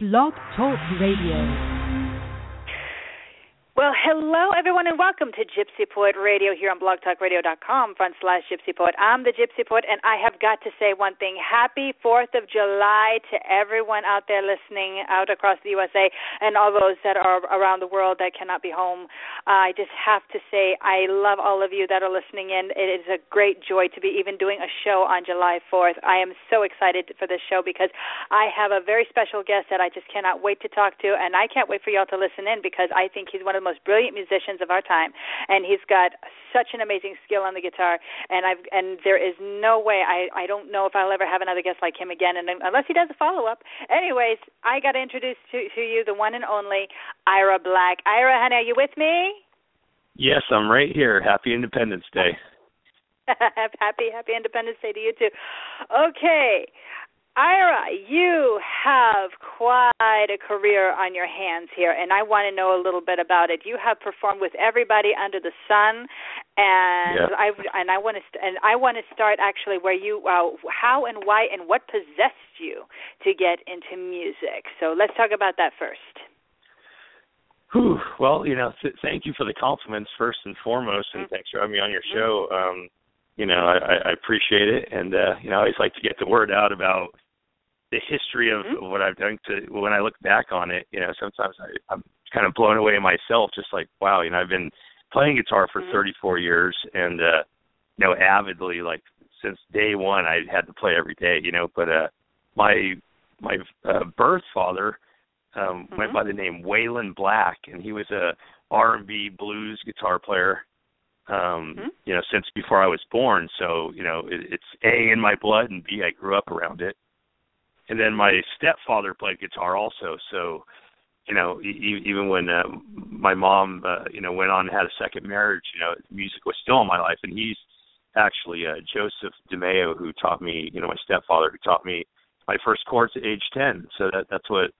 [0.00, 1.77] Blog Talk Radio.
[3.78, 8.74] Well, hello everyone, and welcome to Gypsy Poet Radio here on blogtalkradio.com front slash Gypsy
[8.74, 8.98] Poet.
[8.98, 11.38] I'm the Gypsy Poet, and I have got to say one thing.
[11.38, 16.10] Happy 4th of July to everyone out there listening out across the USA
[16.42, 19.06] and all those that are around the world that cannot be home.
[19.46, 22.74] Uh, I just have to say I love all of you that are listening in.
[22.74, 26.02] It is a great joy to be even doing a show on July 4th.
[26.02, 27.94] I am so excited for this show because
[28.34, 31.38] I have a very special guest that I just cannot wait to talk to, and
[31.38, 33.67] I can't wait for y'all to listen in because I think he's one of the
[33.68, 35.12] most brilliant musicians of our time,
[35.52, 36.16] and he's got
[36.56, 38.00] such an amazing skill on the guitar.
[38.32, 41.44] And I've and there is no way I I don't know if I'll ever have
[41.44, 43.60] another guest like him again, and unless he does a follow up.
[43.92, 46.88] Anyways, I got to introduce to to you the one and only
[47.28, 48.00] Ira Black.
[48.08, 49.44] Ira, honey, are you with me?
[50.16, 51.22] Yes, I'm right here.
[51.22, 52.34] Happy Independence Day.
[53.78, 55.30] happy Happy Independence Day to you too.
[55.92, 56.66] Okay.
[57.36, 58.57] Ira, you
[58.88, 63.04] have quite a career on your hands here, and I want to know a little
[63.04, 63.60] bit about it.
[63.64, 66.08] You have performed with everybody under the sun,
[66.56, 67.36] and yeah.
[67.36, 70.56] I and I want to st- and I want to start actually where you uh,
[70.72, 72.84] how and why and what possessed you
[73.24, 74.64] to get into music.
[74.80, 76.14] So let's talk about that first.
[77.72, 77.98] Whew.
[78.18, 81.34] Well, you know, th- thank you for the compliments first and foremost, and Mm-hmm.
[81.34, 82.48] thanks for having me on your show.
[82.48, 82.88] Um,
[83.36, 86.16] you know, I, I appreciate it, and uh, you know, I always like to get
[86.18, 87.08] the word out about
[87.90, 88.90] the history of Mhm.
[88.90, 89.38] what I've done.
[89.46, 92.76] To when I look back on it, you know, sometimes I, I'm kind of blown
[92.76, 94.70] away myself, just like wow, you know, I've been
[95.12, 95.90] playing guitar for Mhm.
[95.90, 97.42] 34 years, and uh,
[97.96, 99.02] you know, avidly, like
[99.42, 101.68] since day one, I had to play every day, you know.
[101.74, 102.08] But uh,
[102.56, 102.94] my
[103.40, 104.98] my uh, birth father
[105.54, 106.14] um, went Mhm.
[106.14, 108.36] by the name Waylon Black, and he was a
[108.70, 110.66] R&B blues guitar player.
[111.28, 111.90] Um, Mhm.
[112.04, 115.34] You know, since before I was born, so you know, it, it's A in my
[115.36, 116.96] blood, and B I grew up around it.
[117.88, 120.64] And then my stepfather played guitar also, so
[121.28, 122.62] you know, e- even when uh,
[122.94, 126.44] my mom, uh, you know, went on and had a second marriage, you know, music
[126.46, 127.56] was still in my life, and he's
[128.16, 132.04] actually uh, Joseph DeMeo, who taught me, you know, my stepfather, who taught me
[132.48, 133.86] my first chords at age 10.
[133.98, 134.70] So that that's what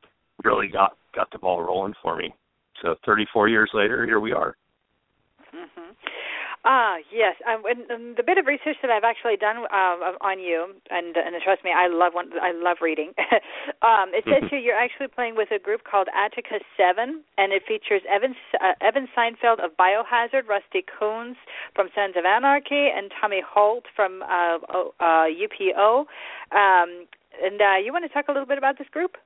[0.42, 2.32] really got got the ball rolling for me.
[2.82, 4.56] So 34 years later, here we are.
[6.64, 7.36] Ah, yes.
[7.46, 11.16] Um, and, and the bit of research that I've actually done uh, on you, and
[11.16, 12.30] and trust me, I love one.
[12.42, 13.14] I love reading.
[13.82, 17.62] um, it says here you're actually playing with a group called Attika Seven, and it
[17.66, 21.36] features Evan uh, Evan Seinfeld of Biohazard, Rusty Coones
[21.74, 24.58] from Sons of Anarchy, and Tommy Holt from uh,
[25.00, 26.06] uh, UPO.
[26.50, 27.06] Um,
[27.40, 29.16] and uh, you want to talk a little bit about this group?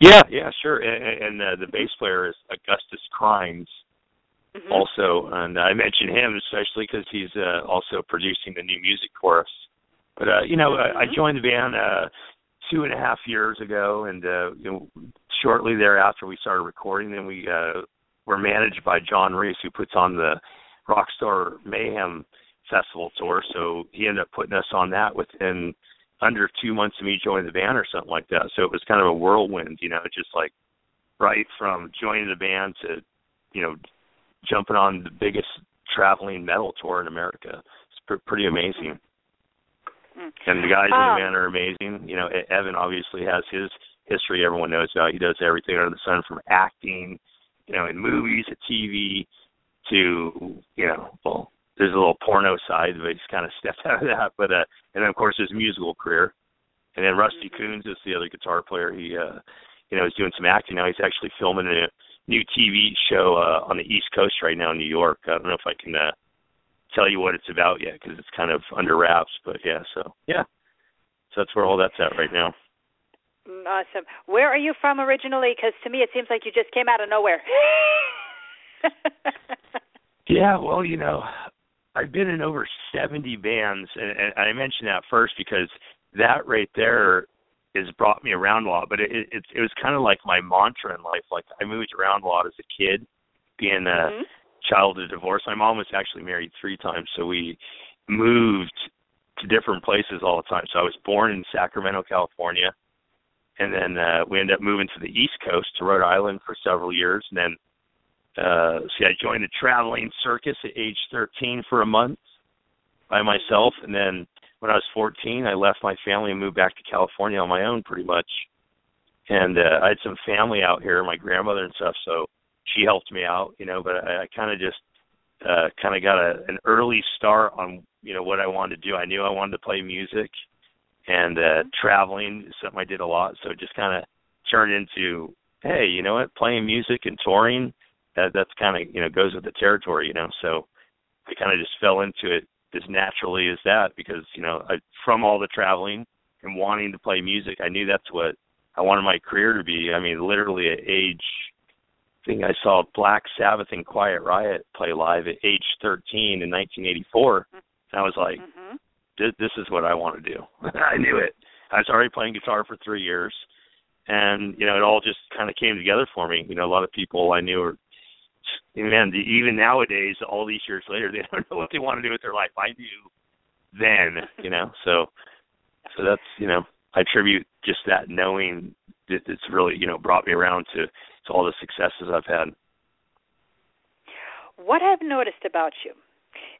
[0.00, 0.78] Yeah, yeah, sure.
[0.78, 3.68] And, and uh, the bass player is Augustus Crimes.
[4.56, 4.70] Mhm.
[4.70, 9.40] also, and I mention him especially because he's uh, also producing the new music for
[9.40, 9.68] us.
[10.16, 11.14] But uh, you know, I, I Mhm.
[11.14, 12.08] joined the band uh,
[12.70, 14.88] two and a half years ago, and uh, you know,
[15.40, 17.10] shortly thereafter we started recording.
[17.10, 17.82] Then we uh,
[18.26, 20.38] were managed by John Reese, who puts on the
[20.86, 22.24] Rockstar Mayhem
[22.68, 23.42] Festival tour.
[23.54, 25.74] So he ended up putting us on that within
[26.20, 28.50] under two months of me joining the band or something like that.
[28.54, 30.52] So it was kind of a whirlwind, you know, just like
[31.18, 33.02] right from joining the band to,
[33.52, 33.76] you know,
[34.48, 35.48] jumping on the biggest
[35.94, 37.62] traveling metal tour in America.
[37.62, 38.98] It's pr- pretty amazing.
[40.18, 40.32] Mm.
[40.46, 42.08] And the guys in Um, the band are amazing.
[42.08, 43.70] You know, Evan obviously has his
[44.04, 45.12] history everyone knows about.
[45.12, 47.18] He does everything under the sun from acting,
[47.66, 49.26] you know, in movies, at TV,
[49.90, 54.02] to you know, well, there's a little porno side, but he's kind of stepped out
[54.02, 54.32] of that.
[54.36, 54.64] But uh,
[54.94, 56.34] and then of course his musical career.
[56.94, 57.56] And then Rusty Mhm.
[57.56, 58.92] Coones is the other guitar player.
[58.92, 59.40] He, uh,
[59.90, 60.86] you know, is doing some acting now.
[60.86, 61.88] He's actually filming a
[62.28, 65.18] new TV show uh, on the East Coast right now in New York.
[65.26, 66.12] I don't know if I can uh,
[66.94, 69.32] tell you what it's about yet because it's kind of under wraps.
[69.44, 70.42] But yeah, so yeah,
[71.34, 72.54] so that's where all that's at right now.
[73.48, 74.04] Mm, Awesome.
[74.26, 75.52] Where are you from originally?
[75.56, 77.42] Because to me, it seems like you just came out of nowhere.
[80.28, 81.22] Yeah, well, you know,
[81.94, 85.68] I've been in over 70 bands, and, and I mentioned that first because
[86.14, 87.26] that right there
[87.74, 88.88] has brought me around a lot.
[88.88, 91.24] But it it, it was kind of like my mantra in life.
[91.30, 93.06] Like I moved around a lot as a kid,
[93.58, 94.26] being a Mhm.
[94.62, 95.42] child of divorce.
[95.46, 97.58] My mom was actually married three times, so we
[98.08, 98.90] moved
[99.38, 100.66] to different places all the time.
[100.72, 102.72] So I was born in Sacramento, California,
[103.58, 106.54] and then uh, we ended up moving to the East Coast to Rhode Island for
[106.62, 107.56] several years, and then
[108.38, 112.18] uh see I joined a traveling circus at age 13 for a month
[113.10, 114.26] by myself and then
[114.62, 117.64] when I was 14 I left my family and moved back to California on my
[117.64, 118.30] own pretty much.
[119.28, 122.26] And uh I had some family out here my grandmother and stuff so
[122.76, 124.78] she helped me out you know but I, I kind of just
[125.44, 128.88] uh kind of got a an early start on you know what I wanted to
[128.88, 128.94] do.
[128.94, 130.30] I knew I wanted to play music
[131.08, 134.04] and uh traveling is something I did a lot so it just kind of
[134.50, 137.72] turned into, hey, you know what, playing music and touring,
[138.16, 140.28] that that's kind of you know goes with the territory, you know.
[140.42, 140.66] So
[141.26, 144.74] I kind of just fell into it as naturally as that because you know I,
[145.04, 146.06] from all the traveling
[146.42, 148.34] and wanting to play music, I knew that's what
[148.76, 149.92] I wanted my career to be.
[149.94, 151.22] I mean, literally at age,
[152.22, 156.50] I think I saw Black Sabbath and Quiet Riot play live at age 13 in
[156.50, 157.46] 1984.
[157.52, 158.76] And I was like, mm-hmm.
[159.18, 160.40] this, this is what I want to do.
[160.78, 161.34] I knew it.
[161.70, 163.34] I was already playing guitar for three years,
[164.08, 166.44] and you know, it all just kind of came together for me.
[166.48, 167.76] You know, a lot of people I knew were
[168.74, 172.12] man, even nowadays, all these years later, they don't know what they want to do
[172.12, 172.50] with their life.
[172.58, 173.10] I knew
[173.78, 174.70] then, you know.
[174.84, 175.06] So,
[175.96, 176.62] so that's you know,
[176.94, 178.74] I attribute just that knowing
[179.08, 182.54] that it's really you know brought me around to to all the successes I've had.
[184.56, 185.92] What I've noticed about you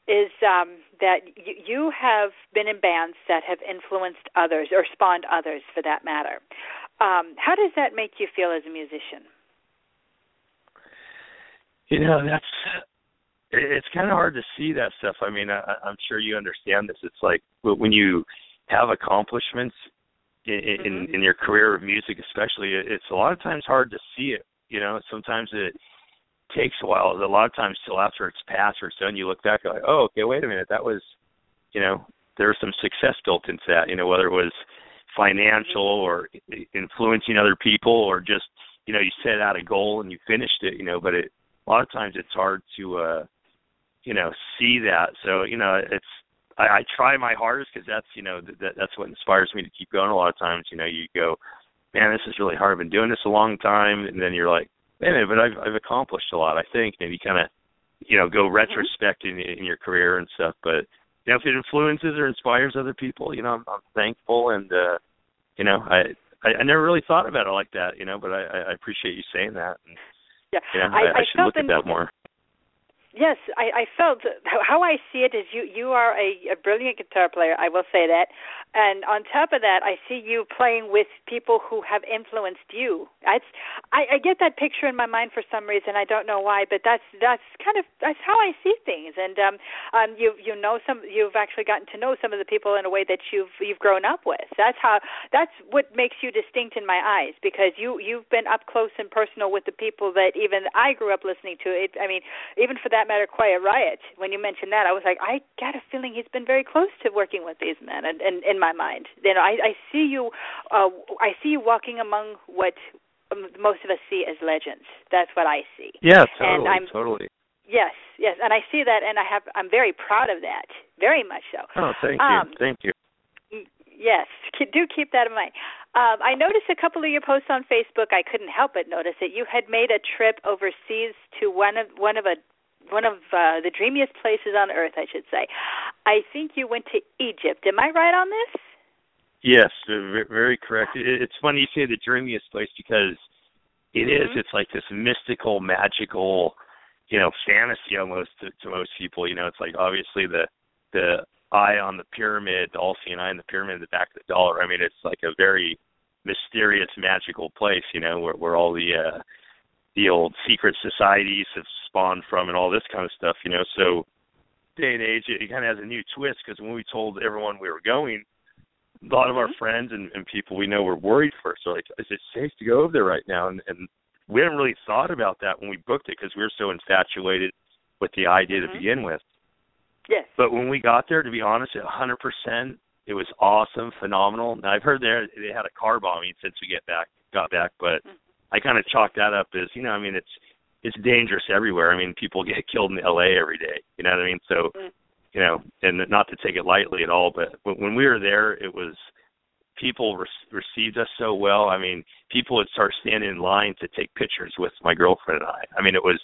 [0.09, 5.25] is um, that y- you have been in bands that have influenced others or spawned
[5.31, 6.41] others, for that matter.
[7.01, 9.27] Um, how does that make you feel as a musician?
[11.93, 12.45] You know, that's
[13.51, 15.17] it's kind of hard to see that stuff.
[15.21, 16.97] I mean, I, I'm sure you understand this.
[17.03, 18.25] It's like when you
[18.69, 19.75] have accomplishments
[20.47, 21.15] in, in mm-hmm.
[21.15, 24.47] in your career of music, especially, it's a lot of times hard to see it.
[24.71, 25.75] You know, sometimes it
[26.57, 27.13] takes a while.
[27.13, 29.75] A lot of times, till after it's passed or so, and you look back, and
[29.75, 31.03] like, oh, okay, wait a minute, that was,
[31.73, 32.07] you know,
[32.39, 33.91] there was some success built into that.
[33.91, 34.53] You know, whether it was
[35.15, 36.31] financial or
[36.73, 38.45] influencing other people or just,
[38.87, 40.79] you know, you set out a goal and you finished it.
[40.79, 41.31] You know, but it
[41.67, 43.25] a lot of times it's hard to, uh,
[44.05, 45.11] you know, see that.
[45.25, 46.05] So you know, it's
[46.59, 49.71] I, I try my hardest because that's you know that that's what inspires me to
[49.79, 50.11] keep going.
[50.11, 51.37] A lot of times, you know, you go,
[51.95, 52.73] man, this is really hard.
[52.73, 54.69] I've been doing this a long time, and then you're like,
[55.01, 56.59] man, but I've I've accomplished a lot.
[56.59, 57.47] I think maybe kind of,
[58.01, 60.55] you know, go retrospect in, in your career and stuff.
[60.63, 60.87] But
[61.25, 64.71] you know, if it influences or inspires other people, you know, I'm, I'm thankful, and
[64.73, 64.99] uh,
[65.57, 66.03] you know, I,
[66.45, 69.15] I I never really thought about it like that, you know, but I I appreciate
[69.15, 69.77] you saying that.
[69.87, 69.97] And,
[70.53, 72.11] yeah, yeah I, I, I should look at that more.
[73.15, 74.21] Yes, I, I felt
[74.67, 77.55] how I see it is you you are a, a brilliant guitar player.
[77.61, 78.33] I will say that,
[78.73, 83.09] and on top of that, I see you playing with people who have influenced you.
[83.29, 83.45] It's,
[83.93, 85.93] I, I get that picture in my mind for some reason.
[85.95, 89.13] I don't know why, but that's that's kind of that's how I see things.
[89.21, 89.55] And um,
[89.93, 92.87] um, you you know some you've actually gotten to know some of the people in
[92.87, 94.49] a way that you've you've grown up with.
[94.57, 95.01] That's how
[95.37, 99.11] that's what makes you distinct in my eyes because you you've been up close and
[99.11, 101.69] personal with the people that even I grew up listening to.
[101.69, 102.23] It, I mean,
[102.57, 103.99] even for that that matter, Quiet Riot.
[104.17, 106.95] When you mentioned that, I was like, I got a feeling he's been very close
[107.03, 110.07] to working with these men, and, and in my mind, you know, I, I see
[110.07, 110.31] you,
[110.71, 110.87] uh,
[111.19, 112.75] I see you walking among what
[113.59, 114.87] most of us see as legends.
[115.11, 115.91] That's what I see.
[116.03, 117.27] Yeah, totally, and I'm, totally.
[117.67, 120.71] Yes, yes, and I see that, and I have, I'm very proud of that,
[121.01, 121.67] very much so.
[121.75, 122.93] Oh, thank um, you, thank you.
[123.91, 124.27] Yes,
[124.59, 125.53] do keep that in mind.
[125.95, 128.11] Um, I noticed a couple of your posts on Facebook.
[128.11, 131.87] I couldn't help but notice that you had made a trip overseas to one of
[131.99, 132.41] one of a
[132.91, 135.47] one of uh, the dreamiest places on earth, I should say.
[136.07, 137.67] I think you went to Egypt.
[137.67, 138.61] Am I right on this?
[139.43, 140.93] Yes, very correct.
[140.95, 143.19] It's funny you say the dreamiest place because
[143.93, 144.31] it is.
[144.31, 144.39] Mm-hmm.
[144.39, 146.55] It's like this mystical, magical,
[147.09, 149.29] you know, fantasy almost to, to most people.
[149.29, 150.47] You know, it's like obviously the
[150.93, 154.33] the eye on the pyramid, the all-seeing eye on the pyramid, the back of the
[154.33, 154.63] dollar.
[154.63, 155.79] I mean, it's like a very
[156.25, 157.85] mysterious, magical place.
[157.93, 159.19] You know, where where all the uh,
[159.97, 163.65] the old secret societies have spawned from and all this kind of stuff, you know.
[163.77, 164.07] So
[164.77, 167.23] day and age, it, it kind of has a new twist because when we told
[167.25, 168.25] everyone we were going,
[169.03, 169.59] a lot of our mm-hmm.
[169.59, 171.63] friends and, and people we know were worried first.
[171.65, 173.49] So like, is it safe to go over there right now?
[173.49, 173.89] And, and
[174.29, 177.53] we hadn't really thought about that when we booked it because we were so infatuated
[178.01, 178.73] with the idea mm-hmm.
[178.73, 179.21] to begin with.
[180.09, 180.25] Yes.
[180.37, 184.57] But when we got there, to be honest, a hundred percent, it was awesome, phenomenal.
[184.57, 187.71] Now I've heard there they had a car bombing since we get back got back,
[187.79, 188.19] but mm-hmm.
[188.53, 190.29] I kind of chalked that up as you know, I mean, it's
[190.83, 191.93] it's dangerous everywhere.
[191.93, 193.37] I mean, people get killed in L.A.
[193.39, 193.81] every day.
[193.97, 194.39] You know what I mean?
[194.49, 194.91] So, mm.
[195.33, 198.53] you know, and not to take it lightly at all, but when we were there,
[198.55, 198.95] it was
[199.77, 201.69] people re- received us so well.
[201.69, 205.51] I mean, people would start standing in line to take pictures with my girlfriend and
[205.51, 205.63] I.
[205.79, 206.21] I mean, it was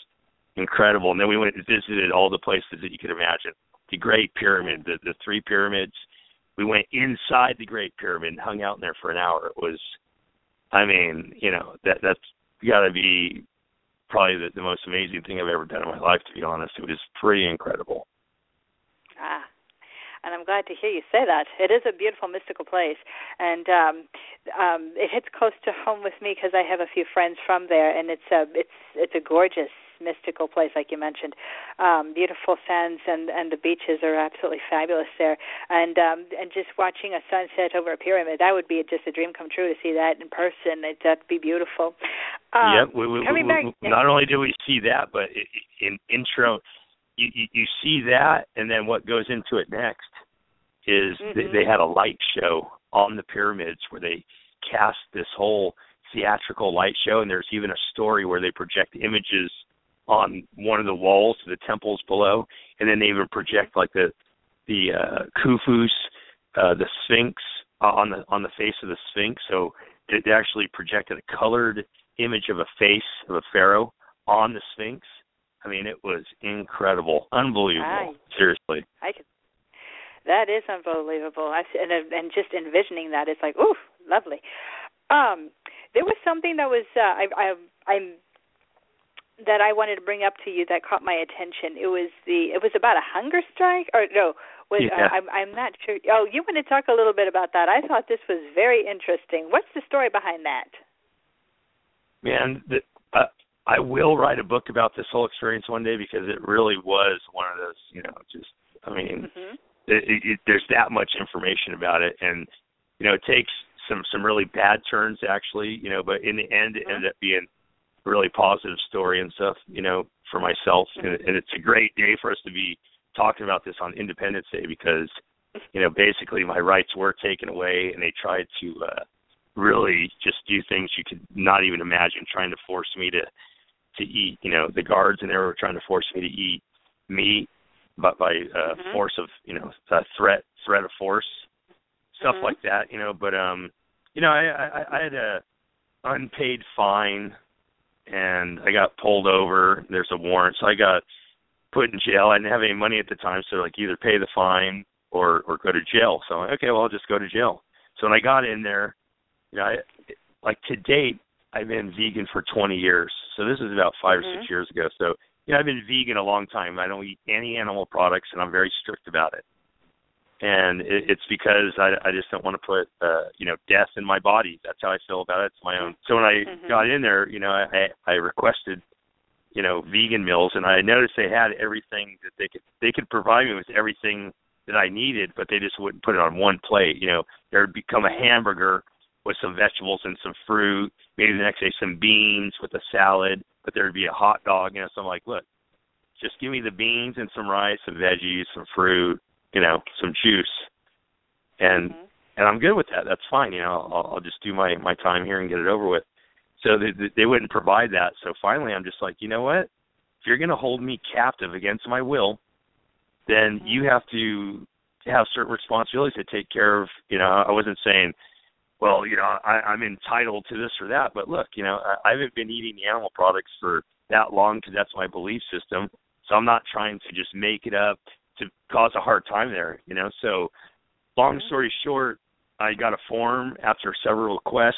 [0.57, 1.13] incredible.
[1.13, 3.53] And then we went and visited all the places that you could imagine.
[3.91, 5.95] The Great Pyramid, the the three pyramids.
[6.57, 9.47] We went inside the Great Pyramid and hung out in there for an hour.
[9.47, 9.81] It was
[10.73, 12.21] I mean, you know, that that's
[12.67, 13.45] got to be
[14.09, 16.21] probably the, the most amazing thing I've ever done in my life.
[16.27, 18.07] To be honest, it was pretty incredible.
[19.21, 19.45] Ah,
[20.25, 21.47] and I'm glad to hear you say that.
[21.59, 22.99] It is a beautiful, mystical place,
[23.39, 23.97] and um,
[24.59, 27.67] um, it hits close to home with me because I have a few friends from
[27.69, 31.35] there, and it's a it's it's a gorgeous mystical place, like you mentioned.
[31.79, 35.37] Um, beautiful sands and and the beaches are absolutely fabulous there.
[35.71, 39.13] And um, and just watching a sunset over a pyramid, that would be just a
[39.13, 40.85] dream come true to see that in person.
[40.85, 41.95] It, that'd be beautiful.
[42.53, 42.89] Um, yep.
[42.95, 45.29] We, we, we, back, not only do we see that, but
[45.81, 46.61] in intro,
[47.17, 50.09] you, you you see that, and then what goes into it next
[50.87, 51.39] is mm-hmm.
[51.39, 54.25] they, they had a light show on the pyramids where they
[54.71, 55.75] cast this whole
[56.13, 59.51] theatrical light show, and there's even a story where they project images
[60.09, 62.47] on one of the walls of the temples below,
[62.81, 64.11] and then they even project like the
[64.67, 65.93] the uh, Khufu's,
[66.57, 67.43] uh, the Sphinx
[67.81, 69.41] uh, on the on the face of the Sphinx.
[69.51, 69.73] So
[70.09, 71.85] it actually projected a colored
[72.19, 73.93] image of a face of a pharaoh
[74.27, 75.07] on the Sphinx.
[75.65, 77.85] I mean, it was incredible, unbelievable.
[77.87, 79.25] I, Seriously, I could.
[80.27, 81.45] That is unbelievable.
[81.45, 83.75] I and and just envisioning that, it's like, ooh,
[84.09, 84.41] lovely.
[85.11, 85.51] Um,
[85.95, 87.55] there was something that was uh, I, I
[87.91, 88.13] I'm
[89.47, 91.79] that I wanted to bring up to you that caught my attention.
[91.79, 94.35] It was the it was about a hunger strike or no
[94.71, 95.07] was uh, yeah.
[95.07, 95.99] uh, I'm I'm not sure.
[96.11, 97.69] Oh, you want to talk a little bit about that?
[97.69, 99.49] I thought this was very interesting.
[99.51, 100.69] What's the story behind that?
[102.23, 102.79] Man, the,
[103.15, 103.31] uh,
[103.67, 107.21] I will write a book about this whole experience one day because it really was
[107.33, 108.51] one of those, you know, just
[108.85, 109.55] I mean, mm-hmm.
[109.87, 112.47] it, it, it, there's that much information about it, and
[112.99, 113.53] you know, it takes
[113.89, 117.17] some some really bad turns actually, you know, but in the end it ended up
[117.21, 117.47] being
[118.09, 120.89] really positive story and stuff, you know, for myself.
[120.97, 122.79] And, and it's a great day for us to be
[123.17, 125.09] talking about this on Independence Day because,
[125.73, 129.03] you know, basically my rights were taken away and they tried to uh
[129.57, 133.21] really just do things you could not even imagine, trying to force me to
[133.97, 136.63] to eat, you know, the guards and they were trying to force me to eat
[137.09, 137.49] meat
[137.97, 138.93] but by uh mm-hmm.
[138.93, 141.27] force of you know a threat threat of force
[142.21, 142.45] stuff mm-hmm.
[142.45, 143.71] like that you know but um
[144.19, 145.43] you know, I, I I had a
[146.03, 147.37] unpaid fine
[148.13, 149.85] and I got pulled over.
[149.91, 151.03] There's a warrant, so I got
[151.73, 152.29] put in jail.
[152.29, 155.43] I didn't have any money at the time, so like either pay the fine or
[155.47, 156.21] or go to jail.
[156.29, 157.63] So I'm like, okay, well I'll just go to jail.
[157.99, 158.95] So when I got in there,
[159.53, 159.77] you know, I,
[160.43, 161.19] like to date,
[161.53, 163.13] I've been vegan for 20 years.
[163.37, 164.29] So this is about 5 mm-hmm.
[164.29, 164.89] or six years ago.
[164.99, 165.15] So
[165.47, 166.79] you know, I've been vegan a long time.
[166.79, 169.45] I don't eat any animal products, and I'm very strict about it
[170.41, 173.89] and it, it's because I, I just don't want to put uh, you know death
[173.97, 174.61] in my body.
[174.65, 175.53] That's how I feel about it.
[175.55, 175.95] It's my own.
[176.07, 176.69] So when I mm-hmm.
[176.69, 178.83] got in there, you know, I I requested
[179.53, 183.09] you know vegan meals, and I noticed they had everything that they could they could
[183.11, 184.33] provide me with everything
[184.67, 186.97] that I needed, but they just wouldn't put it on one plate.
[187.01, 188.85] You know, there would become a hamburger
[189.25, 193.43] with some vegetables and some fruit, maybe the next day some beans with a salad,
[193.65, 194.75] but there would be a hot dog.
[194.75, 195.45] You know, so I'm like, look,
[196.21, 199.21] just give me the beans and some rice, some veggies, some fruit,
[199.53, 200.47] you know, some juice,
[201.59, 202.05] and mm-hmm.
[202.37, 203.05] and I'm good with that.
[203.09, 203.53] That's fine.
[203.53, 206.05] You know, I'll, I'll just do my my time here and get it over with.
[206.63, 208.13] So they they wouldn't provide that.
[208.23, 209.69] So finally, I'm just like, you know what?
[210.21, 212.39] If you're going to hold me captive against my will,
[213.27, 213.67] then mm-hmm.
[213.67, 214.67] you have to
[215.07, 216.89] have certain responsibilities to take care of.
[217.09, 218.13] You know, I wasn't saying,
[218.81, 222.09] well, you know, I, I'm entitled to this or that, but look, you know, I,
[222.09, 225.89] I haven't been eating animal products for that long because that's my belief system.
[226.29, 227.99] So I'm not trying to just make it up
[228.39, 230.11] to cause a hard time there, you know.
[230.23, 230.49] So,
[231.17, 231.47] long mm-hmm.
[231.47, 232.19] story short,
[232.61, 234.75] I got a form after several requests,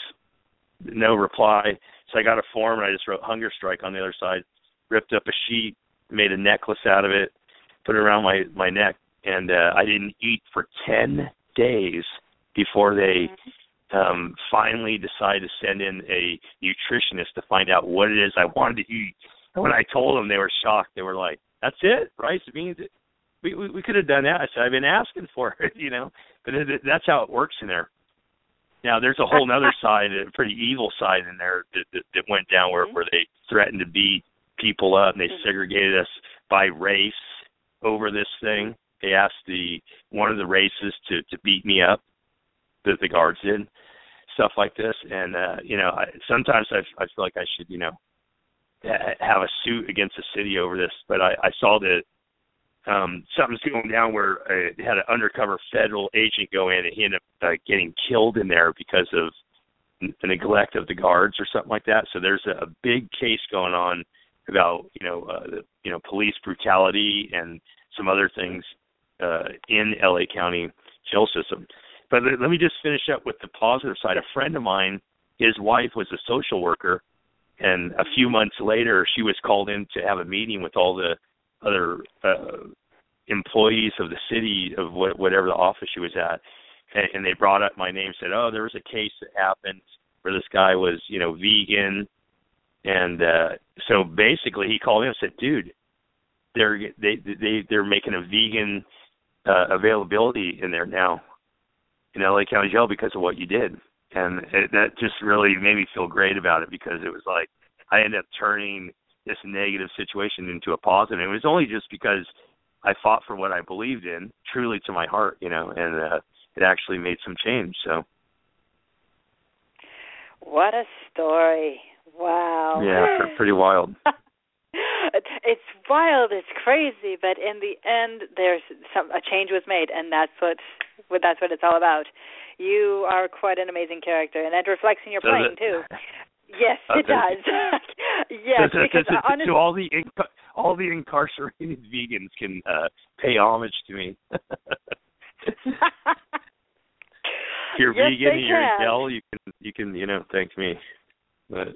[0.85, 1.79] no reply.
[2.13, 4.43] So I got a form and I just wrote hunger strike on the other side,
[4.89, 5.77] ripped up a sheet,
[6.11, 7.33] made a necklace out of it,
[7.85, 12.05] put it around my my neck, and uh, I didn't eat for ten days
[12.55, 13.97] before they mm-hmm.
[13.97, 18.47] um finally decided to send in a nutritionist to find out what it is I
[18.57, 19.15] wanted to eat.
[19.55, 20.91] And when I told them, they were shocked.
[20.95, 22.77] They were like, "That's it, rice, beans."
[23.43, 24.41] We we, we could have done that.
[24.41, 26.11] I said I've been asking for it, you know,
[26.45, 27.91] but it, it, that's how it works in there.
[28.85, 32.25] Now there's a whole other side, a pretty evil side in there that, that, that
[32.29, 34.25] went down where where they threatened to beat
[34.59, 35.49] people up and they mm-hmm.
[35.49, 36.09] segregated us
[36.49, 37.13] by race
[37.83, 38.75] over this thing.
[39.03, 39.81] They asked the
[40.11, 42.03] one of the races to to beat me up,
[42.85, 43.67] that the guards did,
[44.35, 44.95] stuff like this.
[45.11, 47.93] And uh, you know, I, sometimes I I feel like I should you know
[48.83, 52.03] have a suit against the city over this, but I I saw that
[52.87, 57.05] um something's going down where uh, had an undercover federal agent go in and he
[57.05, 59.33] ended up uh, getting killed in there because of
[60.01, 62.07] the neglect of the guards or something like that.
[62.13, 64.03] So there's a, a big case going on
[64.49, 67.61] about you know uh, you know police brutality and
[67.97, 68.65] some other things
[69.23, 70.69] uh, in LA County
[71.13, 71.67] jail system.
[72.11, 74.17] But let me just finish up with the positive side.
[74.17, 75.01] A friend of mine,
[75.39, 77.03] his wife was a social worker,
[77.61, 80.95] and a few months later, she was called in to have a meeting with all
[80.97, 81.17] the
[81.63, 82.67] other uh,
[83.29, 86.41] employees of the city of what, whatever the office she was at,
[86.95, 89.81] and, and they brought up my name, said, "Oh, there was a case that happened
[90.23, 92.07] where this guy was, you know, vegan,
[92.85, 93.49] And uh
[93.89, 95.73] so basically, he called me and said, "Dude,
[96.55, 98.85] they're they they they're making a vegan
[99.47, 101.21] uh, availability in there now
[102.15, 103.77] in LA County Jail because of what you did."
[104.13, 107.49] And it, that just really made me feel great about it because it was like
[107.93, 108.93] I ended up turning
[109.31, 111.21] this negative situation into a positive.
[111.21, 112.27] It was only just because
[112.83, 116.21] I fought for what I believed in, truly to my heart, you know, and uh,
[116.57, 117.77] it actually made some change.
[117.85, 118.03] So.
[120.41, 120.83] What a
[121.13, 121.79] story!
[122.19, 122.83] Wow.
[122.83, 123.95] Yeah, pretty wild.
[125.45, 128.63] it's wild, it's crazy, but in the end, there's
[128.95, 130.57] some a change was made, and that's what
[131.23, 132.05] that's what it's all about.
[132.59, 135.59] You are quite an amazing character, and that reflects in your Does playing it?
[135.59, 135.83] too.
[136.59, 137.39] Yes, it does.
[138.31, 140.27] yes, so, because so, so, honestly, so all the inc-
[140.57, 142.89] all the incarcerated vegans can uh
[143.19, 144.17] pay homage to me.
[144.33, 145.55] if
[147.79, 148.81] you're Yes, vegan you're can.
[148.81, 150.75] hell, you can you can you know thank me.
[151.49, 151.69] But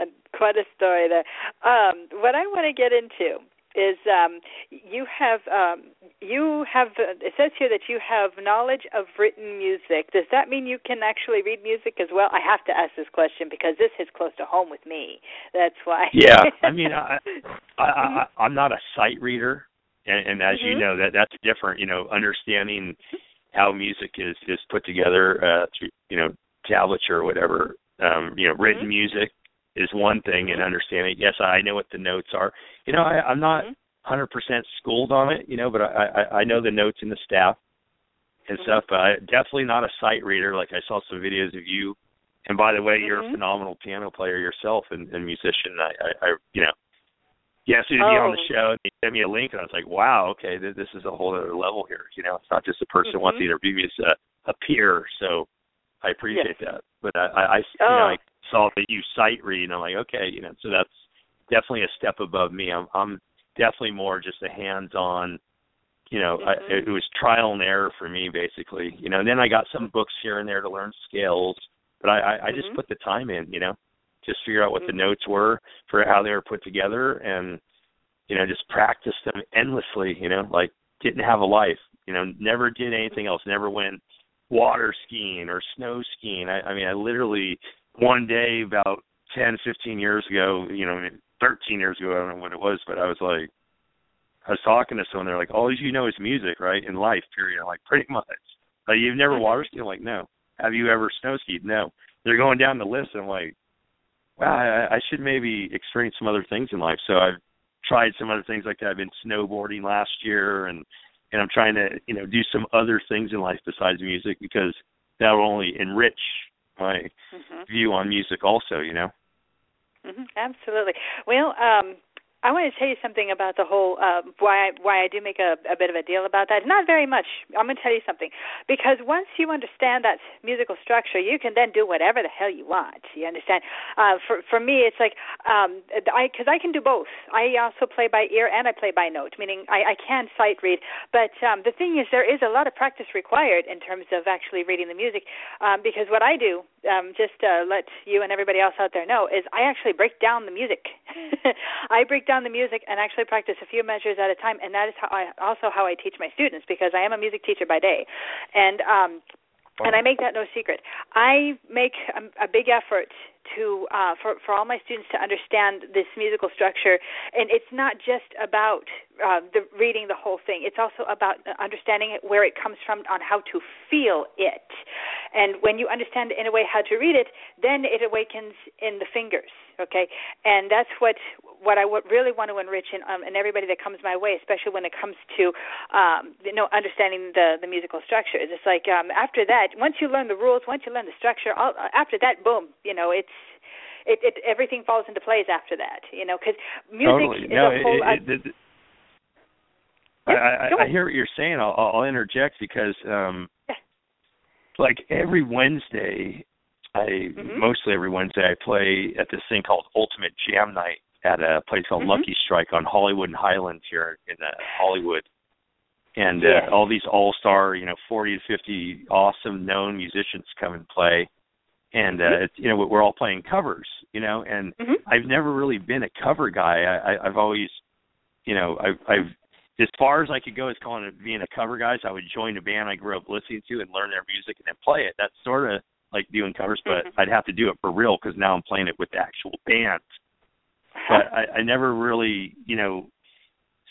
[0.00, 0.04] Uh,
[0.36, 1.24] quite a story there.
[1.64, 3.40] Um, what I want to get into
[3.74, 4.40] is um,
[4.70, 5.86] you have um,
[6.28, 10.12] you have uh, it says here that you have knowledge of written music.
[10.12, 12.28] Does that mean you can actually read music as well?
[12.32, 15.20] I have to ask this question because this hits close to home with me.
[15.54, 16.06] That's why.
[16.12, 17.18] yeah, I mean I
[17.78, 19.66] I, I I'm not a sight reader,
[20.06, 20.80] and, and as you Mhm.
[20.80, 21.80] know that that's different.
[21.80, 22.94] You know, understanding
[23.52, 26.28] how music is is put together uh through you know
[26.68, 27.74] tablature or whatever.
[28.00, 28.88] Um, you know, written Mhm.
[28.88, 29.32] music
[29.74, 31.16] is one thing, and understanding.
[31.18, 32.52] Yes, I know what the notes are.
[32.86, 33.74] You know, I, I'm not Mhm.
[34.10, 34.26] 100%
[34.78, 35.48] schooled on it.
[35.48, 37.56] You know, but I I, I know the notes and the staff
[38.48, 38.84] and stuff.
[38.88, 40.56] But I, definitely not a sight reader.
[40.56, 41.94] Like I saw some videos of you.
[42.46, 43.32] And by the way, you're a Mhm.
[43.32, 45.76] phenomenal piano player yourself and, and musician.
[45.80, 46.72] I, I, I, you know,
[47.66, 48.46] you me to be on the Oh.
[48.48, 50.88] show and you sent me a link, and I was like, wow, okay, th- this
[50.94, 52.06] is a whole other level here.
[52.16, 53.48] You know, it's not just a person who wants to Mhm.
[53.48, 55.04] interview me; it's a, a peer.
[55.20, 55.46] So
[56.02, 56.72] I appreciate Yes.
[56.72, 56.84] that.
[57.02, 57.96] But I, I, I you Oh.
[57.96, 58.16] know, I
[58.50, 60.88] saw that you sight read, and I'm like, okay, you know, so that's
[61.50, 62.72] definitely a step above me.
[62.72, 63.20] I'm, I'm
[63.58, 65.38] definitely more just a hands-on.
[66.10, 66.88] You know, I, Mhm.
[66.88, 68.96] it was trial and error for me, basically.
[68.98, 71.56] You know, and then I got some books here and there to learn scales,
[72.00, 72.76] but I, I, I just Mhm.
[72.76, 73.52] put the time in.
[73.52, 73.74] You know,
[74.24, 74.96] just figure out what the Mhm.
[74.96, 77.60] notes were for how they were put together, and
[78.28, 80.18] you know, just practice them endlessly.
[80.18, 81.78] You know, like didn't have a life.
[82.06, 83.42] You know, never did anything else.
[83.44, 84.02] Never went
[84.50, 86.48] water skiing or snow skiing.
[86.48, 87.58] I, I mean, I literally
[87.96, 89.04] one day about
[89.38, 91.08] ten, fifteen years ago, you know,
[91.40, 93.48] 13 years ago, I don't know what it was, but I was like,
[94.46, 95.26] I was talking to someone.
[95.26, 96.84] They're like, all you know is music, right?
[96.84, 97.60] In life, period.
[97.60, 98.24] I'm like, pretty much.
[98.88, 99.80] Like, you've never water skied?
[99.80, 100.28] I'm like, no.
[100.58, 101.64] Have you ever snow skied?
[101.64, 101.92] No.
[102.24, 103.10] They're going down the list.
[103.14, 103.54] And I'm like,
[104.38, 104.56] wow,
[104.90, 106.98] I, I should maybe experience some other things in life.
[107.06, 107.38] So I've
[107.84, 108.88] tried some other things like that.
[108.90, 110.84] I've been snowboarding last year, and
[111.30, 114.74] and I'm trying to, you know, do some other things in life besides music because
[115.20, 116.18] that will only enrich
[116.80, 117.02] my
[117.34, 117.66] Mhm.
[117.66, 118.80] view on music, also.
[118.80, 119.12] You know.
[120.04, 120.94] Hmm Absolutely.
[121.26, 121.96] Well, um,
[122.44, 125.18] I want to tell you something about the whole uh, why I, why I do
[125.18, 126.62] make a, a bit of a deal about that.
[126.70, 127.26] Not very much.
[127.58, 128.30] I'm going to tell you something
[128.70, 132.62] because once you understand that musical structure, you can then do whatever the hell you
[132.62, 133.02] want.
[133.18, 133.66] You understand?
[133.98, 135.18] Uh, for for me, it's like
[135.50, 135.82] um,
[136.14, 137.10] I because I can do both.
[137.34, 140.62] I also play by ear and I play by note, meaning I, I can sight
[140.62, 140.78] read.
[141.10, 144.30] But um, the thing is, there is a lot of practice required in terms of
[144.30, 145.26] actually reading the music.
[145.58, 149.06] Um, because what I do, um, just uh, let you and everybody else out there
[149.06, 150.86] know, is I actually break down the music.
[151.90, 154.76] I break down the music and actually practice a few measures at a time, and
[154.76, 157.42] that is how I also how I teach my students because I am a music
[157.42, 158.04] teacher by day,
[158.54, 159.24] and um,
[159.80, 160.80] and I make that no secret.
[161.14, 163.08] I make a, a big effort
[163.56, 166.98] to uh, for for all my students to understand this musical structure,
[167.32, 168.84] and it's not just about
[169.24, 170.62] uh, the reading the whole thing.
[170.64, 174.68] It's also about understanding it, where it comes from, on how to feel it,
[175.34, 177.28] and when you understand in a way how to read it,
[177.60, 179.50] then it awakens in the fingers.
[179.78, 180.08] Okay,
[180.44, 181.14] and that's what
[181.62, 184.34] what I would really want to enrich in, um, in everybody that comes my way,
[184.38, 185.52] especially when it comes to
[185.94, 188.50] um, you know understanding the the musical structures.
[188.50, 191.54] It's like um, after that, once you learn the rules, once you learn the structure,
[191.54, 193.37] all, after that, boom, you know, it's
[194.08, 196.00] it, it everything falls into place after that.
[196.12, 196.58] You know, because
[196.90, 197.44] music totally.
[197.44, 198.00] is no, a whole.
[198.02, 198.54] it, it, it,
[200.26, 201.58] I, I, I hear what you're saying.
[201.60, 203.48] I'll, I'll interject because, um,
[204.78, 206.44] like every Wednesday,
[206.94, 207.56] I Mhm.
[207.56, 211.84] mostly every Wednesday I play at this thing called Ultimate Jam Night at a place
[211.88, 212.08] called Mhm.
[212.08, 215.26] Lucky Strike on Hollywood and Highlands here in uh, Hollywood.
[216.16, 220.88] And uh, all these all-star, you know, 40 to 50 awesome known musicians come and
[220.88, 221.28] play.
[221.94, 222.42] And uh, Mhm.
[222.42, 224.96] it's, you know, we're all playing covers, you know, and Mhm.
[225.06, 226.82] I've never really been a cover guy.
[226.82, 227.70] I, I I've always,
[228.44, 229.34] you know, I've I've
[229.80, 231.96] as far as I could go as calling it being a cover guy.
[231.98, 234.56] So I would join a band I grew up listening to and learn their music
[234.58, 235.14] and then play it.
[235.18, 235.80] That's sort of
[236.12, 237.20] like doing covers, but Mm-hmm.
[237.20, 239.52] I'd have to do it for real because now I'm playing it with the actual
[239.66, 240.00] band.
[241.08, 243.08] But I, I never really, you know,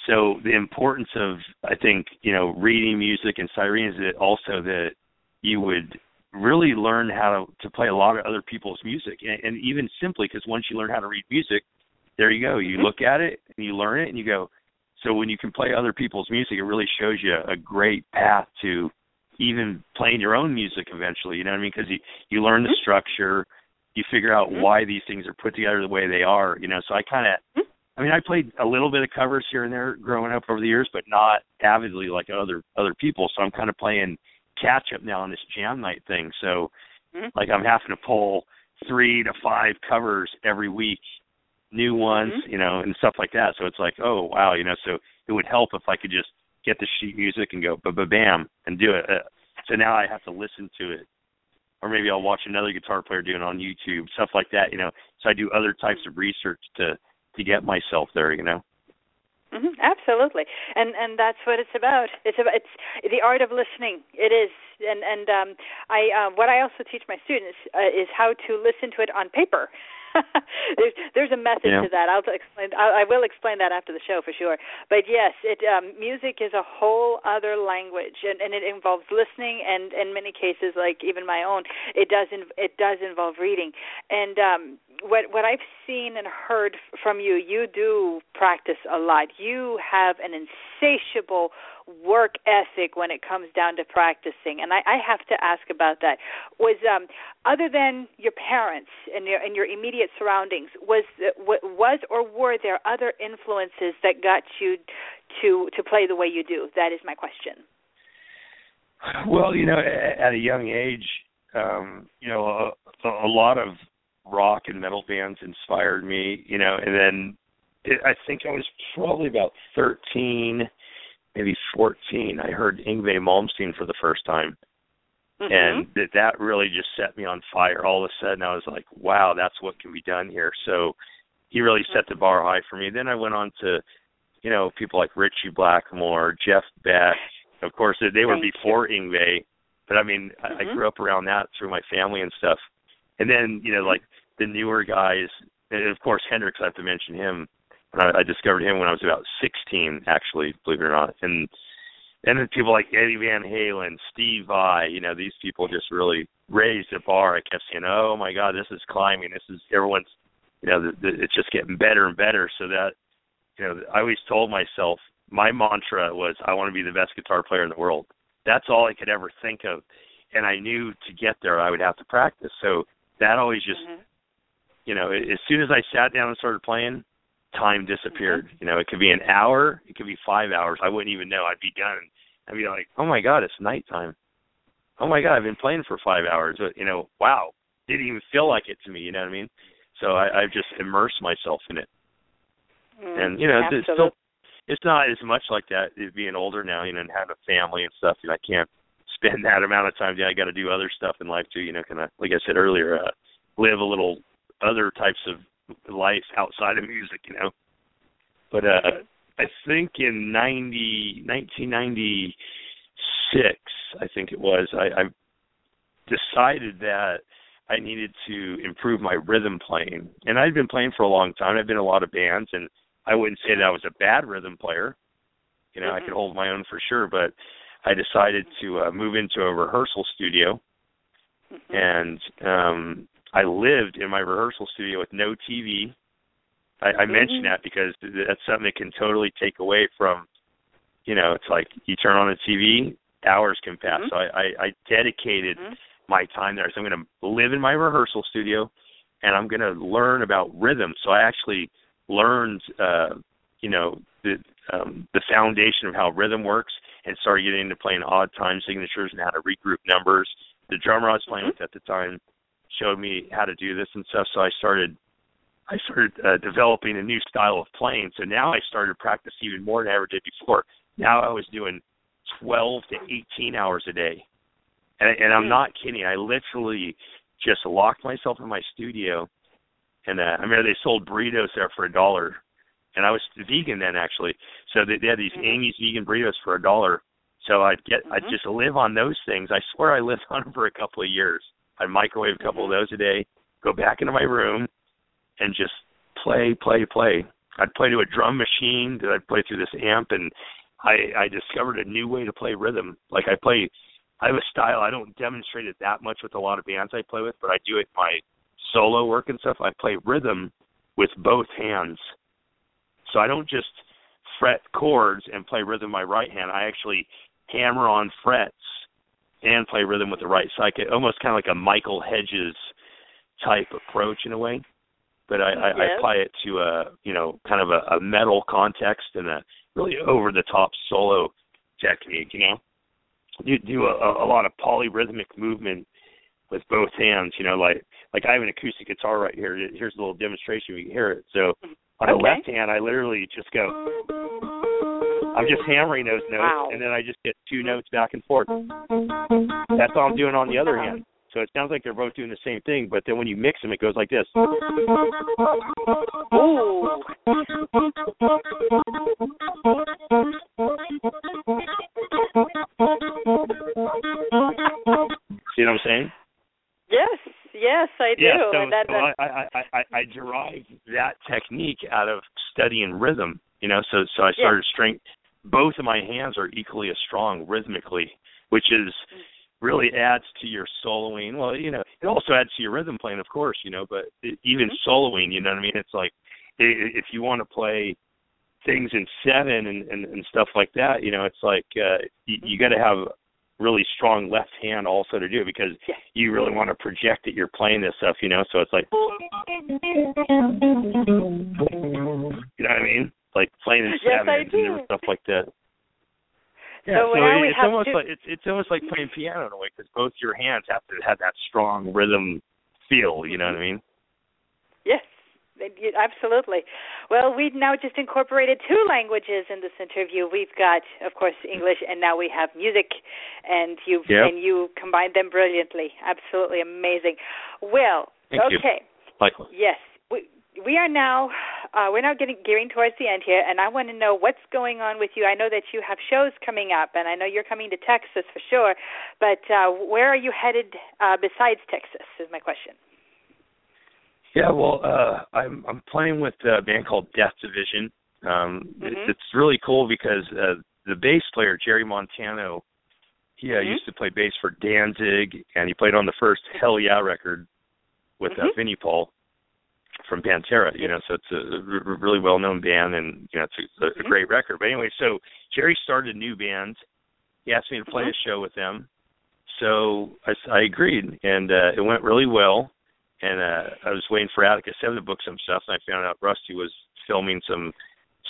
[0.08, 4.90] so the importance of I think you know reading music and siren is also that
[5.42, 6.00] you would
[6.34, 9.90] really learn how to to play a lot of other people's music and, and even
[10.02, 11.64] simply because once you learn how to read music
[12.18, 12.84] there you go you Mhm.
[12.84, 14.50] look at it and you learn it and you go
[15.04, 18.48] so when you can play other people's music it really shows you a great path
[18.62, 18.92] to
[19.40, 22.64] even playing your own music eventually you know what i mean because you you learn
[22.64, 22.82] the Mhm.
[22.82, 23.46] structure
[23.96, 24.62] you figure out Mhm.
[24.62, 27.28] why these things are put together the way they are you know so i kind
[27.28, 27.66] of.
[28.00, 30.60] I mean, I played a little bit of covers here and there growing up over
[30.60, 33.28] the years, but not avidly like other other people.
[33.36, 34.16] So I'm kind of playing
[34.62, 36.32] catch up now on this jam night thing.
[36.42, 36.72] So
[37.14, 37.32] Mhm.
[37.36, 38.46] like I'm having to pull
[38.88, 41.02] three to five covers every week,
[41.72, 42.48] new ones, Mhm.
[42.52, 43.56] you know, and stuff like that.
[43.56, 46.32] So it's like, oh wow, you know, so it would help if I could just
[46.64, 49.10] get the sheet music and go ba ba bam and do it.
[49.10, 49.24] Uh,
[49.68, 51.08] so now I have to listen to it.
[51.82, 54.78] Or maybe I'll watch another guitar player doing it on YouTube, stuff like that, you
[54.78, 54.92] know.
[55.20, 56.98] So I do other types of research to
[57.36, 58.64] to get myself there, you know.
[59.54, 60.44] Hmm absolutely,
[60.76, 62.10] and and that's what it's about.
[62.26, 64.02] It's about it's the art of listening.
[64.14, 64.52] It is,
[64.84, 65.56] and and um,
[65.90, 69.10] I uh, what I also teach my students uh, is how to listen to it
[69.16, 69.70] on paper.
[70.78, 71.82] there's there's a method Yeah.
[71.82, 72.10] to that.
[72.10, 72.70] I'll explain.
[72.78, 74.58] I, I will explain that after the show for sure.
[74.90, 79.62] But yes, it um, music is a whole other language, and, and it involves listening,
[79.68, 81.64] and in many cases, like even my own,
[81.96, 83.72] it does in, it does involve reading.
[84.10, 84.62] And um,
[85.04, 89.28] what what I've seen and heard from you, you do practice a lot.
[89.38, 91.50] You have an insatiable
[92.06, 96.02] work ethic when it comes down to practicing, and I, I have to ask about
[96.02, 96.18] that.
[96.60, 97.08] Was um,
[97.46, 101.04] other than your parents and your and your immediate surroundings, was
[101.38, 104.78] wa- was or were there other influences that got you
[105.42, 106.70] to to play the way you do?
[106.76, 107.64] That is my question.
[109.28, 111.08] Well, you know, at a young age,
[111.54, 112.74] um, you know,
[113.04, 113.76] a, a lot of
[114.26, 117.38] rock and metal bands inspired me, you know, and then
[118.06, 120.70] I think I was probably about 13,
[121.38, 122.40] maybe 14.
[122.40, 124.58] I heard Yngwie Malmsteen for the first time,
[125.40, 125.52] Mhm.
[125.52, 127.86] and that that really just set me on fire.
[127.86, 130.96] All of a sudden, I was like, "Wow, that's what can be done here." So
[131.50, 132.90] he really set the bar high for me.
[132.90, 133.82] Then I went on to,
[134.42, 137.18] you know, people like Ritchie Blackmore, Jeff Beck.
[137.62, 138.52] Of course, they were Thank you.
[138.52, 139.46] before Ingve,
[139.88, 140.74] but I mean, I, I Mhm.
[140.74, 142.60] grew up around that through my family and stuff.
[143.20, 144.04] And then, you know, like
[144.38, 145.30] the newer guys,
[145.72, 146.60] and of course Hendrix.
[146.62, 147.48] I have to mention him.
[147.94, 151.16] I, I discovered him when I was about 16, actually, believe it or not.
[151.22, 151.48] And
[152.24, 156.28] and then people like Eddie Van Halen, Steve Vai, you know, these people just really
[156.50, 157.36] raised the bar.
[157.38, 159.30] I kept saying, "Oh my God, this is climbing.
[159.32, 160.08] This is everyone's,
[160.62, 162.94] you know, the, the, it's just getting better and better." So that,
[163.58, 167.16] you know, I always told myself my mantra was, "I want to be the best
[167.16, 168.08] guitar player in the world."
[168.46, 169.84] That's all I could ever think of,
[170.34, 172.52] and I knew to get there I would have to practice.
[172.62, 172.88] So
[173.20, 174.00] that always just, Mhm.
[174.86, 177.04] you know, as soon as I sat down and started playing,
[177.54, 178.50] time disappeared.
[178.60, 180.80] You know, it could be an hour, it could be five hours.
[180.84, 181.46] I wouldn't even know.
[181.50, 182.00] I'd be done.
[182.48, 184.16] I'd be like, oh my god, it's nighttime.
[185.00, 186.58] Oh my god, I've been playing for five hours.
[186.60, 187.52] But you know, wow,
[187.88, 189.02] didn't even feel like it to me.
[189.02, 189.50] You know what I mean?
[190.02, 191.90] So I, I've just immersed myself in it,
[193.04, 194.12] Mm, and you know, it's still,
[194.68, 195.92] it's not as much like that.
[195.96, 198.18] It being older now, you know, and having a family and stuff.
[198.24, 198.70] You know, I can't
[199.16, 200.16] spend that amount of time.
[200.18, 201.62] Yeah, I got to do other stuff in life too.
[201.62, 203.12] You know, kind of like I said earlier, uh,
[203.58, 204.18] live a little
[204.62, 205.38] other types of
[205.90, 207.22] life outside of music.
[207.28, 207.52] You know,
[208.52, 208.82] but uh
[209.40, 213.60] I think in 90, 1996,
[214.02, 215.04] I think it was, I, I
[216.08, 217.18] decided that
[217.70, 220.10] I needed to improve my rhythm playing.
[220.26, 221.56] And I'd been playing for a long time.
[221.58, 222.68] I've been in a lot of bands, and
[223.06, 224.96] I wouldn't say that I was a bad rhythm player.
[225.74, 226.16] You know, I could Mhm.
[226.16, 227.34] hold my own for sure, but
[227.86, 230.60] I decided to uh, move into a rehearsal studio,
[231.52, 231.76] Mhm.
[231.76, 235.94] and um I lived in my rehearsal studio with no TV.
[236.82, 240.28] I, I mention that because that's something that can totally take away from,
[241.06, 242.98] you know, it's like you turn on the TV,
[243.28, 244.02] hours can pass.
[244.02, 244.10] Mhm.
[244.10, 245.78] So I, I, I dedicated Mhm.
[246.08, 246.72] my time there.
[246.74, 248.72] So I'm going to live in my rehearsal studio,
[249.22, 250.96] and I'm going to learn about rhythm.
[251.04, 251.70] So I actually
[252.08, 253.16] learned, uh,
[253.62, 254.42] you know, the
[254.74, 256.74] um, the foundation of how rhythm works,
[257.06, 260.28] and started getting into playing odd time signatures and how to regroup numbers.
[260.70, 261.52] The drummer I was playing Mhm.
[261.52, 262.20] with at the time
[262.80, 264.28] showed me how to do this and stuff.
[264.34, 264.96] So I started
[265.70, 268.12] I started uh, developing a new style of playing.
[268.18, 270.64] So now I started practicing even more than I ever did before.
[270.98, 271.82] Now I was doing
[272.40, 272.96] 12 to
[273.38, 274.26] 18 hours a day.
[275.00, 275.50] And, and I'm Hmm.
[275.50, 276.06] not kidding.
[276.06, 276.96] I literally
[277.44, 279.28] just locked myself in my studio.
[280.08, 282.38] And uh, I remember they sold burritos there for a dollar.
[282.96, 284.36] And I was vegan then, actually.
[284.74, 285.46] So they, they had these Mhm.
[285.46, 287.04] Amy's vegan burritos for a dollar.
[287.46, 288.30] So I'd get, I'd Mhm.
[288.30, 289.52] just live on those things.
[289.52, 291.44] I swear I lived on them for a couple of years.
[291.80, 292.82] I'd microwave a couple of mm-hmm.
[292.82, 293.26] those a day,
[293.64, 294.68] go back into my room,
[295.40, 295.74] and just
[296.24, 297.26] play, play, play.
[297.60, 300.32] I'd play to a drum machine that I'd play through this amp, and
[300.84, 302.98] I I discovered a new way to play rhythm.
[303.10, 303.70] Like I play,
[304.22, 304.80] I have a style.
[304.80, 307.50] I don't demonstrate it that much with a lot of bands I play with, but
[307.50, 308.20] I do it my
[308.74, 309.58] solo work and stuff.
[309.60, 310.52] I play rhythm
[310.98, 311.98] with both hands,
[313.12, 313.68] so I don't just
[314.40, 316.52] fret chords and play rhythm with my right hand.
[316.52, 317.08] I actually
[317.48, 318.54] hammer on frets
[319.44, 320.74] and play rhythm with the right side.
[320.92, 322.56] Almost kind of like a Michael Hedges
[323.44, 324.62] type approach in a way
[325.28, 325.78] but I, I, yes.
[325.78, 329.44] I apply it to a you know kind of a, a metal context and a
[329.76, 331.30] really over the top solo
[331.82, 332.30] technique.
[332.32, 332.58] You know,
[333.44, 335.88] you do a, a lot of polyrhythmic movement
[336.50, 337.34] with both hands.
[337.38, 339.58] You know, like like I have an acoustic guitar right here.
[339.74, 340.76] Here's a little demonstration.
[340.76, 341.26] You can hear it.
[341.34, 341.54] So
[342.00, 342.12] on okay.
[342.12, 344.87] the left hand, I literally just go.
[345.38, 346.70] I'm just hammering those notes, wow.
[346.72, 348.48] and then I just get two notes back and forth.
[348.50, 351.06] That's all I'm doing on the other hand.
[351.34, 353.62] So it sounds like they're both doing the same thing, but then when you mix
[353.62, 354.26] them, it goes like this.
[354.36, 354.48] Ooh.
[365.56, 366.12] See what I'm saying?
[366.90, 367.20] Yes,
[367.54, 368.24] yes, I do.
[368.24, 372.24] Yeah, so, that, so I, I, I, I derived that technique out of
[372.54, 373.40] studying rhythm.
[373.60, 374.74] You know, so so I started yeah.
[374.74, 375.00] string.
[375.52, 378.12] Both of my hands are equally as strong rhythmically,
[378.50, 378.94] which is
[379.62, 381.38] really adds to your soloing.
[381.38, 384.06] Well, you know, it also adds to your rhythm playing, of course, you know, but
[384.22, 384.90] it, even mm-hmm.
[384.90, 385.72] soloing, you know what I mean?
[385.76, 386.12] It's like
[386.60, 387.96] if you want to play
[388.66, 392.38] things in seven and, and and stuff like that, you know, it's like uh you,
[392.44, 393.08] you got to have
[393.60, 395.72] really strong left hand also to do it because
[396.14, 398.44] you really want to project that you're playing this stuff, you know.
[398.52, 399.00] So it's like, you
[402.60, 403.12] know what I mean?
[403.38, 404.82] Like playing in yes, seven and do.
[404.86, 405.46] stuff like that.
[406.90, 407.94] Yeah, so, so now we it's almost two...
[407.94, 410.82] like it's it's almost like playing piano in a way because both your hands have
[410.90, 412.42] to have that strong rhythm
[412.90, 413.30] feel.
[413.30, 413.80] You know what I mean?
[414.86, 415.06] Yes,
[415.94, 416.66] absolutely.
[417.12, 420.26] Well, we've now just incorporated two languages in this interview.
[420.32, 422.90] We've got, of course, English, and now we have music,
[423.48, 424.32] and you yep.
[424.32, 425.94] and you combined them brilliantly.
[426.02, 427.16] Absolutely amazing.
[427.62, 428.82] Well, Thank okay.
[428.82, 429.20] You.
[429.22, 429.50] Likewise.
[429.54, 429.78] Yes,
[430.10, 430.26] we
[430.66, 431.30] we are now
[431.74, 434.42] uh, we're now getting gearing towards the end here, and I want to know what's
[434.52, 435.26] going on with you.
[435.26, 438.24] I know that you have shows coming up, and I know you're coming to Texas
[438.34, 438.76] for sure.
[439.20, 442.06] But uh, where are you headed uh, besides Texas?
[442.20, 442.74] Is my question.
[444.36, 447.92] Yeah, well, uh, I'm I'm playing with a band called Death Division.
[448.24, 448.86] Um, mm-hmm.
[448.86, 452.64] it, it's really cool because uh, the bass player Jerry Montano,
[453.36, 453.70] he uh, mm-hmm.
[453.70, 457.48] used to play bass for Danzig, and he played on the first Hellyeah record
[458.20, 458.48] with mm-hmm.
[458.48, 459.12] uh, Vinnie Paul
[460.08, 463.46] from Pantera, you know, so it's a r- really well known band and you know
[463.46, 464.08] it's a, a mm-hmm.
[464.08, 464.58] great record.
[464.60, 465.20] But anyway, so
[465.56, 466.76] Jerry started a new band.
[467.46, 468.10] He asked me to play mm-hmm.
[468.10, 468.88] a show with them.
[469.60, 472.72] So I, I agreed and uh it went really well
[473.22, 476.06] and uh I was waiting for Attika Seven to book some stuff and I found
[476.06, 476.74] out Rusty was
[477.08, 477.72] filming some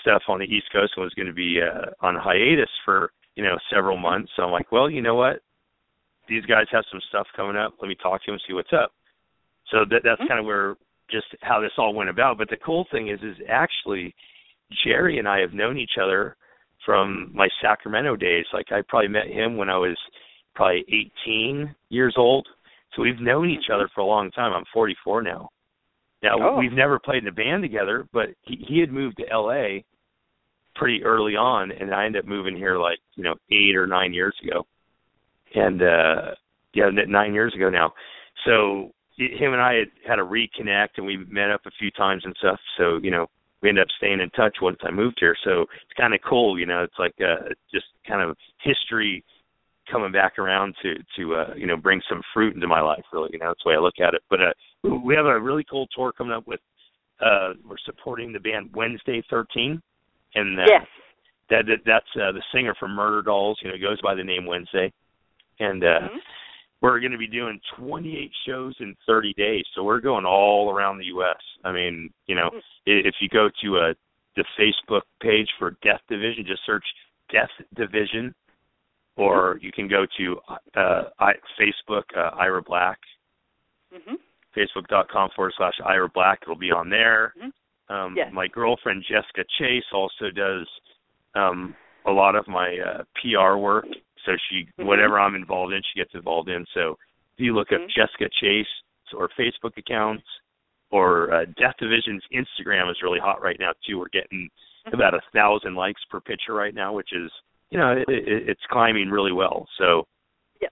[0.01, 3.43] stuff on the East Coast and was going to be uh on hiatus for, you
[3.43, 4.32] know, several months.
[4.36, 5.41] So I'm like, well, you know what?
[6.30, 7.73] These guys have some stuff coming up.
[7.82, 8.91] Let me talk to him and see what's up.
[9.71, 10.27] So that that's mm-hmm.
[10.27, 10.75] kind of where
[11.09, 12.37] just how this all went about.
[12.37, 14.13] But the cool thing is, is actually
[14.85, 16.35] Jerry and I have known each other
[16.85, 18.45] from my Sacramento days.
[18.53, 19.97] Like I probably met him when I was
[20.55, 20.85] probably
[21.25, 22.47] 18 years old.
[22.95, 24.53] So we've known each other for a long time.
[24.53, 25.49] I'm 44 now.
[26.23, 26.57] Now oh.
[26.57, 29.81] we've never played in a band together, but he, he had moved to LA
[30.75, 34.13] pretty early on, and I ended up moving here like you know eight or nine
[34.13, 34.65] years ago,
[35.53, 36.31] and uh
[36.73, 37.93] yeah, nine years ago now.
[38.45, 42.23] So him and I had had a reconnect, and we met up a few times
[42.25, 42.60] and stuff.
[42.77, 43.27] So you know,
[43.62, 45.36] we ended up staying in touch once I moved here.
[45.43, 46.84] So it's kind of cool, you know.
[46.84, 49.23] It's like uh, just kind of history
[49.91, 53.03] coming back around to to uh, you know bring some fruit into my life.
[53.12, 54.21] Really, you know, that's the way I look at it.
[54.30, 56.60] But uh, we have a really cool tour coming up with.
[57.19, 59.82] Uh, we're supporting the band Wednesday 13,
[60.36, 60.86] and uh, yes.
[61.49, 63.56] that, that that's uh, the singer from Murderdolls.
[63.63, 64.93] You know, goes by the name Wednesday,
[65.60, 66.17] and uh, mm-hmm
[66.81, 69.63] we're going to be doing 28 shows in 30 days.
[69.75, 71.37] So we're going all around the U.S.
[71.63, 72.51] I mean, you know,
[72.85, 73.93] if you go to uh,
[74.35, 76.85] the Facebook page for Death Division, just search
[77.31, 78.33] Death Division,
[79.15, 80.37] or you can go to
[80.75, 82.99] uh, I, Facebook uh, Ira Black,
[83.93, 84.15] mm-hmm.
[84.55, 86.39] Facebook.com forward slash Ira Black.
[86.43, 87.33] It'll be on there.
[87.37, 87.93] Mm-hmm.
[87.93, 88.29] Um, yes.
[88.33, 90.67] My girlfriend Jessica Chase also does
[91.35, 91.73] um,
[92.05, 93.85] a lot of my uh, PR work
[94.27, 94.85] so she mm-hmm.
[94.85, 96.65] whatever I'm involved in, she gets involved in.
[96.73, 97.85] So if you look mm-hmm.
[97.85, 98.67] up Jessica Chase
[99.17, 100.25] or Facebook accounts
[100.91, 103.97] or uh, Death Division's Instagram is really hot right now too.
[103.97, 104.49] We're getting
[104.85, 104.93] mm-hmm.
[104.93, 107.31] about a thousand likes per picture right now, which is
[107.71, 109.67] you know it, it, it's climbing really well.
[109.77, 110.05] So
[110.61, 110.71] yep.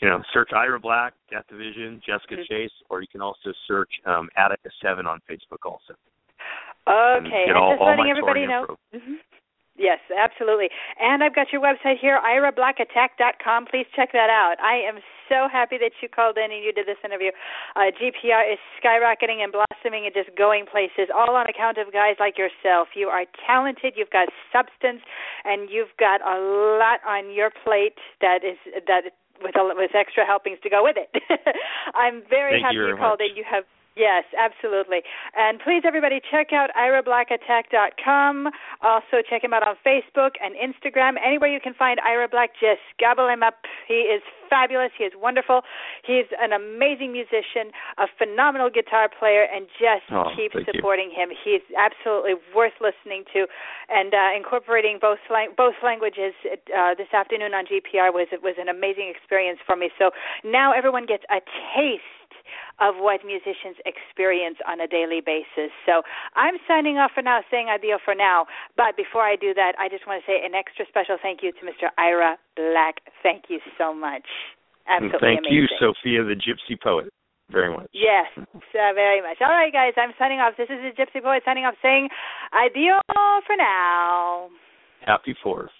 [0.00, 2.48] you know, search Ira Black, Death Division, Jessica mm-hmm.
[2.48, 5.94] Chase, or you can also search um, Attika Seven on Facebook also.
[6.88, 8.76] Okay, and, and all, just letting everybody know.
[8.94, 9.14] Mm-hmm.
[9.76, 10.68] Yes, absolutely.
[11.00, 13.66] And I've got your website here, irablackattack.com.
[13.66, 14.60] Please check that out.
[14.60, 15.00] I am
[15.32, 17.32] so happy that you called in and you did this interview.
[17.74, 22.20] Uh, GPR is skyrocketing and blossoming and just going places, all on account of guys
[22.20, 22.88] like yourself.
[22.94, 25.00] You are talented, you've got substance,
[25.44, 26.36] and you've got a
[26.76, 30.96] lot on your plate that is that with a, with extra helpings to go with
[31.00, 31.10] it.
[31.96, 33.32] I'm very Thank happy you, you called much.
[33.32, 33.36] in.
[33.40, 33.64] You have
[33.96, 35.02] Yes, absolutely.
[35.36, 38.48] And please, everybody, check out IraBlackAttack.com.
[38.80, 41.14] Also, check him out on Facebook and Instagram.
[41.24, 43.60] Anywhere you can find Ira Black, just gobble him up.
[43.86, 44.92] He is fabulous.
[44.96, 45.60] He is wonderful.
[46.04, 50.64] He's an amazing musician, a phenomenal guitar player, and just oh, keep you.
[50.72, 51.28] supporting him.
[51.28, 53.46] He's absolutely worth listening to.
[53.88, 58.68] And uh, incorporating both lang- both languages uh, this afternoon on GPR was was an
[58.68, 59.90] amazing experience for me.
[59.98, 60.12] So
[60.44, 61.40] now everyone gets a
[61.76, 62.21] taste
[62.80, 65.70] of what musicians experience on a daily basis.
[65.86, 66.02] So
[66.34, 68.46] I'm signing off for now, saying adieu for now.
[68.76, 71.52] But before I do that, I just want to say an extra special thank you
[71.52, 71.88] to Mr.
[71.98, 73.00] Ira Black.
[73.22, 74.26] Thank you so much.
[74.88, 75.68] Absolutely Thank amazing.
[75.70, 77.12] you, Sophia, the Gypsy Poet,
[77.50, 77.86] very much.
[77.92, 79.38] Yes, uh, very much.
[79.40, 80.54] All right, guys, I'm signing off.
[80.58, 82.08] This is the Gypsy Poet signing off, saying
[82.50, 82.98] adieu
[83.46, 84.48] for now.
[85.06, 85.70] Happy Fourth.